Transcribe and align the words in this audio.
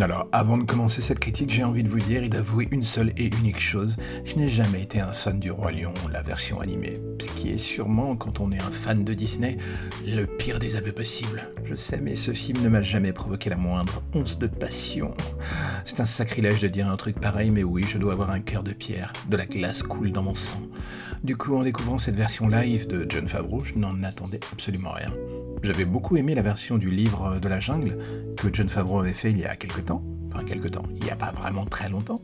Alors, 0.00 0.26
avant 0.32 0.58
de 0.58 0.64
commencer 0.64 1.00
cette 1.00 1.20
critique, 1.20 1.50
j'ai 1.50 1.62
envie 1.62 1.84
de 1.84 1.88
vous 1.88 2.00
dire 2.00 2.24
et 2.24 2.28
d'avouer 2.28 2.66
une 2.72 2.82
seule 2.82 3.12
et 3.16 3.26
unique 3.26 3.60
chose. 3.60 3.96
Je 4.24 4.34
n'ai 4.34 4.48
jamais 4.48 4.82
été 4.82 5.00
un 5.00 5.12
fan 5.12 5.38
du 5.38 5.52
Roi 5.52 5.70
Lion, 5.70 5.94
la 6.12 6.20
version 6.20 6.60
animée. 6.60 7.00
Ce 7.20 7.28
qui 7.28 7.50
est 7.50 7.58
sûrement, 7.58 8.16
quand 8.16 8.40
on 8.40 8.50
est 8.50 8.58
un 8.58 8.72
fan 8.72 9.04
de 9.04 9.14
Disney, 9.14 9.56
le 10.04 10.26
pire 10.26 10.58
des 10.58 10.74
aveux 10.74 10.90
possibles. 10.90 11.48
Je 11.64 11.76
sais, 11.76 12.00
mais 12.02 12.16
ce 12.16 12.32
film 12.32 12.62
ne 12.62 12.68
m'a 12.68 12.82
jamais 12.82 13.12
provoqué 13.12 13.50
la 13.50 13.56
moindre 13.56 14.02
once 14.14 14.36
de 14.36 14.48
passion. 14.48 15.14
C'est 15.84 16.00
un 16.00 16.06
sacrilège 16.06 16.60
de 16.60 16.68
dire 16.68 16.88
un 16.88 16.96
truc 16.96 17.20
pareil, 17.20 17.50
mais 17.50 17.62
oui, 17.62 17.84
je 17.88 17.96
dois 17.96 18.14
avoir 18.14 18.30
un 18.30 18.40
cœur 18.40 18.64
de 18.64 18.72
pierre. 18.72 19.12
De 19.28 19.36
la 19.36 19.46
glace 19.46 19.84
coule 19.84 20.10
dans 20.10 20.22
mon 20.22 20.34
sang. 20.34 20.60
Du 21.22 21.36
coup, 21.36 21.56
en 21.56 21.62
découvrant 21.62 21.98
cette 21.98 22.16
version 22.16 22.48
live 22.48 22.88
de 22.88 23.06
John 23.08 23.28
Favreau, 23.28 23.60
je 23.60 23.74
n'en 23.74 24.02
attendais 24.02 24.40
absolument 24.52 24.92
rien. 24.92 25.12
J'avais 25.64 25.86
beaucoup 25.86 26.18
aimé 26.18 26.34
la 26.34 26.42
version 26.42 26.76
du 26.76 26.90
livre 26.90 27.38
de 27.40 27.48
la 27.48 27.58
jungle 27.58 27.96
que 28.36 28.48
John 28.52 28.68
Favreau 28.68 29.00
avait 29.00 29.14
fait 29.14 29.30
il 29.30 29.38
y 29.38 29.46
a 29.46 29.56
quelques 29.56 29.86
temps 29.86 30.04
enfin 30.34 30.44
quelque 30.44 30.68
temps, 30.68 30.82
il 30.96 31.04
n'y 31.04 31.10
a 31.10 31.16
pas 31.16 31.30
vraiment 31.30 31.64
très 31.64 31.88
longtemps, 31.88 32.20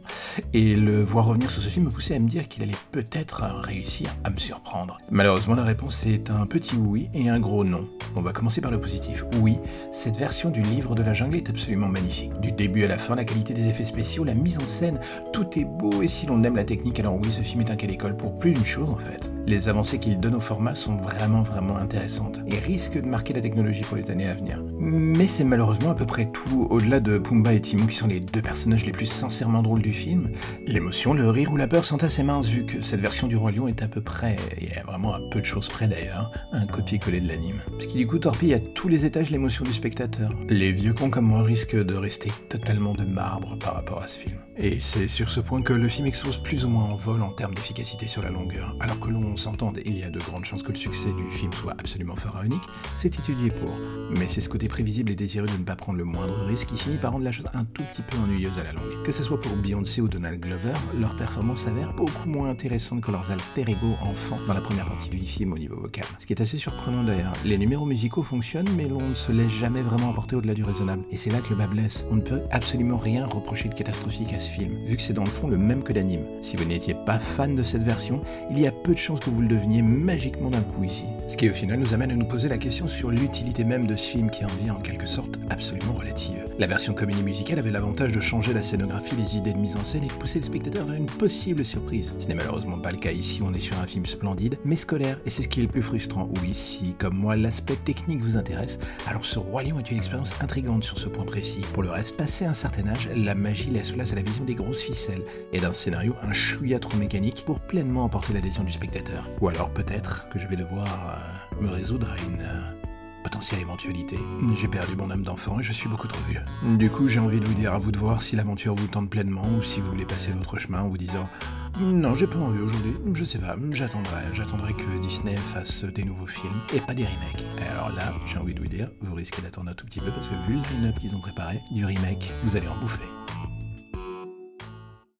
et 0.52 0.74
le 0.74 1.02
voir 1.02 1.26
revenir 1.26 1.50
sur 1.50 1.62
ce 1.62 1.68
film 1.68 1.86
me 1.86 1.90
poussait 1.90 2.16
à 2.16 2.18
me 2.18 2.28
dire 2.28 2.48
qu'il 2.48 2.62
allait 2.62 2.74
peut-être 2.90 3.42
réussir 3.62 4.14
à 4.24 4.30
me 4.30 4.36
surprendre. 4.36 4.98
Malheureusement, 5.10 5.54
la 5.54 5.62
réponse 5.62 6.04
est 6.06 6.30
un 6.30 6.46
petit 6.46 6.74
oui 6.74 7.08
et 7.14 7.28
un 7.28 7.38
gros 7.38 7.64
non. 7.64 7.86
On 8.16 8.20
va 8.20 8.32
commencer 8.32 8.60
par 8.60 8.72
le 8.72 8.80
positif. 8.80 9.24
Oui, 9.40 9.58
cette 9.92 10.16
version 10.16 10.50
du 10.50 10.62
livre 10.62 10.94
de 10.94 11.02
la 11.02 11.14
jungle 11.14 11.36
est 11.36 11.48
absolument 11.48 11.86
magnifique. 11.86 12.32
Du 12.40 12.50
début 12.50 12.84
à 12.84 12.88
la 12.88 12.98
fin, 12.98 13.14
la 13.14 13.24
qualité 13.24 13.54
des 13.54 13.68
effets 13.68 13.84
spéciaux, 13.84 14.24
la 14.24 14.34
mise 14.34 14.58
en 14.58 14.66
scène, 14.66 14.98
tout 15.32 15.46
est 15.56 15.64
beau, 15.64 16.02
et 16.02 16.08
si 16.08 16.26
l'on 16.26 16.42
aime 16.42 16.56
la 16.56 16.64
technique, 16.64 16.98
alors 16.98 17.14
oui, 17.14 17.30
ce 17.30 17.42
film 17.42 17.60
est 17.60 17.70
un 17.70 17.76
cas 17.76 17.86
d'école 17.86 18.16
pour 18.16 18.36
plus 18.38 18.52
d'une 18.52 18.64
chose 18.64 18.90
en 18.90 18.96
fait. 18.96 19.30
Les 19.50 19.66
avancées 19.66 19.98
qu'il 19.98 20.20
donne 20.20 20.36
au 20.36 20.40
format 20.40 20.76
sont 20.76 20.94
vraiment 20.94 21.42
vraiment 21.42 21.76
intéressantes, 21.76 22.40
et 22.46 22.60
risquent 22.60 23.02
de 23.02 23.08
marquer 23.08 23.32
la 23.32 23.40
technologie 23.40 23.82
pour 23.82 23.96
les 23.96 24.12
années 24.12 24.28
à 24.28 24.32
venir. 24.32 24.62
Mais 24.78 25.26
c'est 25.26 25.42
malheureusement 25.42 25.90
à 25.90 25.96
peu 25.96 26.06
près 26.06 26.26
tout, 26.26 26.68
au-delà 26.70 27.00
de 27.00 27.18
Pumba 27.18 27.52
et 27.52 27.60
Timon 27.60 27.86
qui 27.86 27.96
sont 27.96 28.06
les 28.06 28.20
deux 28.20 28.42
personnages 28.42 28.86
les 28.86 28.92
plus 28.92 29.06
sincèrement 29.06 29.60
drôles 29.60 29.82
du 29.82 29.92
film. 29.92 30.30
L'émotion, 30.68 31.14
le 31.14 31.28
rire 31.28 31.50
ou 31.50 31.56
la 31.56 31.66
peur 31.66 31.84
sont 31.84 32.04
assez 32.04 32.22
minces 32.22 32.48
vu 32.48 32.64
que 32.64 32.80
cette 32.80 33.00
version 33.00 33.26
du 33.26 33.36
Roi 33.36 33.50
Lion 33.50 33.66
est 33.66 33.82
à 33.82 33.88
peu 33.88 34.00
près, 34.00 34.36
et 34.60 34.68
vraiment 34.86 35.14
à 35.14 35.20
peu 35.32 35.40
de 35.40 35.44
choses 35.44 35.68
près 35.68 35.88
d'ailleurs, 35.88 36.30
un 36.52 36.66
copier-coller 36.66 37.20
de 37.20 37.26
l'anime. 37.26 37.60
Ce 37.80 37.88
qui 37.88 37.98
du 37.98 38.06
coup 38.06 38.20
torpille 38.20 38.54
à 38.54 38.60
tous 38.60 38.86
les 38.86 39.04
étages 39.04 39.30
l'émotion 39.30 39.64
du 39.64 39.72
spectateur. 39.72 40.30
Les 40.48 40.70
vieux 40.70 40.94
cons 40.94 41.10
comme 41.10 41.26
moi 41.26 41.42
risquent 41.42 41.84
de 41.84 41.94
rester 41.94 42.30
totalement 42.48 42.94
de 42.94 43.04
marbre 43.04 43.58
par 43.58 43.74
rapport 43.74 44.00
à 44.00 44.06
ce 44.06 44.20
film. 44.20 44.36
Et 44.56 44.78
c'est 44.78 45.08
sur 45.08 45.28
ce 45.28 45.40
point 45.40 45.62
que 45.62 45.72
le 45.72 45.88
film 45.88 46.06
expose 46.06 46.38
plus 46.38 46.64
ou 46.64 46.68
moins 46.68 46.84
en 46.84 46.96
vol 46.96 47.22
en 47.22 47.32
termes 47.32 47.54
d'efficacité 47.54 48.06
sur 48.06 48.22
la 48.22 48.28
longueur. 48.28 48.76
Alors 48.78 49.00
que 49.00 49.08
l'on 49.08 49.36
s'entende, 49.40 49.80
il 49.84 49.98
y 49.98 50.02
a 50.02 50.10
de 50.10 50.18
grandes 50.18 50.44
chances 50.44 50.62
que 50.62 50.70
le 50.70 50.76
succès 50.76 51.10
du 51.12 51.30
film 51.30 51.52
soit 51.52 51.72
absolument 51.72 52.14
pharaonique, 52.14 52.62
c'est 52.94 53.18
étudié 53.18 53.50
pour. 53.50 53.70
Mais 54.16 54.28
c'est 54.28 54.40
ce 54.40 54.48
côté 54.48 54.68
prévisible 54.68 55.10
et 55.10 55.16
désireux 55.16 55.46
de 55.46 55.56
ne 55.56 55.64
pas 55.64 55.76
prendre 55.76 55.98
le 55.98 56.04
moindre 56.04 56.44
risque 56.44 56.68
qui 56.68 56.76
finit 56.76 56.98
par 56.98 57.12
rendre 57.12 57.24
la 57.24 57.32
chose 57.32 57.46
un 57.54 57.64
tout 57.64 57.82
petit 57.90 58.02
peu 58.02 58.18
ennuyeuse 58.18 58.58
à 58.58 58.64
la 58.64 58.72
longue. 58.72 59.02
Que 59.04 59.12
ce 59.12 59.22
soit 59.22 59.40
pour 59.40 59.56
Beyoncé 59.56 60.02
ou 60.02 60.08
Donald 60.08 60.40
Glover, 60.40 60.74
leur 60.94 61.16
performance 61.16 61.60
s'avère 61.60 61.94
beaucoup 61.94 62.28
moins 62.28 62.50
intéressante 62.50 63.00
que 63.00 63.10
leurs 63.10 63.30
alter 63.30 63.62
ego 63.62 63.94
enfants 64.02 64.36
dans 64.46 64.54
la 64.54 64.60
première 64.60 64.86
partie 64.86 65.08
du 65.08 65.20
film 65.20 65.54
au 65.54 65.58
niveau 65.58 65.80
vocal. 65.80 66.04
Ce 66.18 66.26
qui 66.26 66.34
est 66.34 66.42
assez 66.42 66.58
surprenant 66.58 67.02
d'ailleurs. 67.02 67.32
Les 67.44 67.56
numéros 67.56 67.86
musicaux 67.86 68.22
fonctionnent, 68.22 68.70
mais 68.76 68.88
l'on 68.88 69.08
ne 69.08 69.14
se 69.14 69.32
laisse 69.32 69.50
jamais 69.50 69.82
vraiment 69.82 70.10
emporter 70.10 70.36
au-delà 70.36 70.54
du 70.54 70.64
raisonnable. 70.64 71.02
Et 71.10 71.16
c'est 71.16 71.30
là 71.30 71.40
que 71.40 71.50
le 71.50 71.56
bas 71.56 71.66
blesse. 71.66 72.06
On 72.10 72.16
ne 72.16 72.20
peut 72.20 72.42
absolument 72.50 72.98
rien 72.98 73.26
reprocher 73.26 73.68
de 73.68 73.74
catastrophique 73.74 74.34
à 74.34 74.40
ce 74.40 74.50
film, 74.50 74.84
vu 74.84 74.96
que 74.96 75.02
c'est 75.02 75.14
dans 75.14 75.24
le 75.24 75.30
fond 75.30 75.48
le 75.48 75.56
même 75.56 75.82
que 75.82 75.92
l'anime. 75.92 76.24
Si 76.42 76.56
vous 76.56 76.64
n'étiez 76.64 76.94
pas 77.06 77.18
fan 77.18 77.54
de 77.54 77.62
cette 77.62 77.82
version, 77.82 78.22
il 78.50 78.60
y 78.60 78.66
a 78.66 78.72
peu 78.72 78.92
de 78.92 78.98
chances 78.98 79.19
que 79.20 79.30
vous 79.30 79.42
le 79.42 79.48
deveniez 79.48 79.82
magiquement 79.82 80.50
d'un 80.50 80.62
coup 80.62 80.84
ici. 80.84 81.04
Ce 81.28 81.36
qui 81.36 81.48
au 81.48 81.52
final 81.52 81.78
nous 81.78 81.94
amène 81.94 82.10
à 82.10 82.16
nous 82.16 82.26
poser 82.26 82.48
la 82.48 82.58
question 82.58 82.88
sur 82.88 83.10
l'utilité 83.10 83.62
même 83.62 83.86
de 83.86 83.94
ce 83.94 84.08
film 84.08 84.30
qui 84.30 84.44
en 84.44 84.50
vient 84.62 84.74
en 84.74 84.80
quelque 84.80 85.06
sorte 85.06 85.38
absolument 85.50 85.92
relative. 85.92 86.44
La 86.58 86.66
version 86.66 86.92
comédie 86.92 87.22
musicale 87.22 87.58
avait 87.58 87.70
l'avantage 87.70 88.12
de 88.12 88.20
changer 88.20 88.52
la 88.52 88.62
scénographie, 88.62 89.14
les 89.16 89.36
idées 89.36 89.52
de 89.52 89.58
mise 89.58 89.76
en 89.76 89.84
scène 89.84 90.04
et 90.04 90.08
de 90.08 90.12
pousser 90.12 90.40
le 90.40 90.44
spectateur 90.44 90.84
vers 90.84 90.96
une 90.96 91.06
possible 91.06 91.64
surprise. 91.64 92.14
Ce 92.18 92.26
n'est 92.28 92.34
malheureusement 92.34 92.78
pas 92.78 92.90
le 92.90 92.98
cas 92.98 93.12
ici, 93.12 93.40
on 93.42 93.54
est 93.54 93.60
sur 93.60 93.78
un 93.78 93.86
film 93.86 94.06
splendide, 94.06 94.58
mais 94.64 94.76
scolaire, 94.76 95.18
et 95.24 95.30
c'est 95.30 95.42
ce 95.42 95.48
qui 95.48 95.60
est 95.60 95.64
le 95.64 95.68
plus 95.68 95.82
frustrant. 95.82 96.28
Oui, 96.42 96.52
si, 96.52 96.94
comme 96.98 97.16
moi, 97.16 97.36
l'aspect 97.36 97.76
technique 97.76 98.20
vous 98.20 98.36
intéresse, 98.36 98.78
alors 99.06 99.24
ce 99.24 99.38
Roi 99.38 99.62
Lion 99.62 99.78
est 99.78 99.90
une 99.90 99.98
expérience 99.98 100.34
intrigante 100.40 100.82
sur 100.82 100.98
ce 100.98 101.08
point 101.08 101.24
précis. 101.24 101.62
Pour 101.72 101.82
le 101.82 101.90
reste, 101.90 102.16
passé 102.16 102.44
un 102.44 102.52
certain 102.52 102.88
âge, 102.88 103.08
la 103.16 103.34
magie 103.34 103.70
laisse 103.70 103.90
place 103.90 104.12
à 104.12 104.16
la 104.16 104.22
vision 104.22 104.44
des 104.44 104.54
grosses 104.54 104.82
ficelles 104.82 105.22
et 105.52 105.60
d'un 105.60 105.72
scénario 105.72 106.14
un 106.22 106.32
chouïa 106.32 106.78
trop 106.78 106.96
mécanique 106.96 107.42
pour 107.44 107.60
pleinement 107.60 108.04
emporter 108.04 108.32
l'adhésion 108.32 108.64
du 108.64 108.72
spectateur. 108.72 109.09
Ou 109.40 109.48
alors 109.48 109.70
peut-être 109.70 110.28
que 110.28 110.38
je 110.38 110.46
vais 110.46 110.56
devoir 110.56 110.86
euh, 110.86 111.62
me 111.62 111.68
résoudre 111.68 112.08
à 112.10 112.16
une... 112.22 112.40
Euh, 112.40 112.80
potentielle 113.22 113.60
éventualité. 113.60 114.18
J'ai 114.54 114.68
perdu 114.68 114.96
mon 114.96 115.10
âme 115.10 115.22
d'enfant 115.22 115.60
et 115.60 115.62
je 115.62 115.72
suis 115.72 115.88
beaucoup 115.88 116.08
trop 116.08 116.22
vieux. 116.28 116.40
Du 116.78 116.90
coup, 116.90 117.08
j'ai 117.08 117.20
envie 117.20 117.40
de 117.40 117.44
vous 117.44 117.54
dire 117.54 117.74
à 117.74 117.78
vous 117.78 117.92
de 117.92 117.98
voir 117.98 118.22
si 118.22 118.36
l'aventure 118.36 118.74
vous 118.74 118.86
tente 118.86 119.10
pleinement 119.10 119.46
ou 119.58 119.62
si 119.62 119.80
vous 119.80 119.90
voulez 119.90 120.06
passer 120.06 120.32
l'autre 120.32 120.58
chemin 120.58 120.82
en 120.82 120.88
vous 120.88 120.98
disant 120.98 121.28
non, 121.78 122.14
j'ai 122.14 122.26
pas 122.26 122.38
envie 122.38 122.60
aujourd'hui, 122.60 122.96
je 123.14 123.24
sais 123.24 123.38
pas, 123.38 123.56
j'attendrai, 123.70 124.22
j'attendrai 124.32 124.74
que 124.74 124.98
Disney 125.00 125.36
fasse 125.36 125.84
des 125.84 126.02
nouveaux 126.02 126.26
films 126.26 126.60
et 126.74 126.80
pas 126.80 126.94
des 126.94 127.04
remakes. 127.04 127.44
Et 127.58 127.68
alors 127.70 127.90
là, 127.90 128.12
j'ai 128.26 128.38
envie 128.38 128.54
de 128.54 128.60
vous 128.60 128.66
dire, 128.66 128.90
vous 129.00 129.14
risquez 129.14 129.40
d'attendre 129.40 129.70
un 129.70 129.74
tout 129.74 129.86
petit 129.86 130.00
peu 130.00 130.10
parce 130.10 130.28
que 130.28 130.34
vu 130.46 130.54
le 130.54 130.62
line-up 130.74 130.98
qu'ils 130.98 131.16
ont 131.16 131.20
préparé, 131.20 131.60
du 131.70 131.86
remake, 131.86 132.34
vous 132.42 132.56
allez 132.56 132.68
en 132.68 132.76
bouffer. 132.80 133.08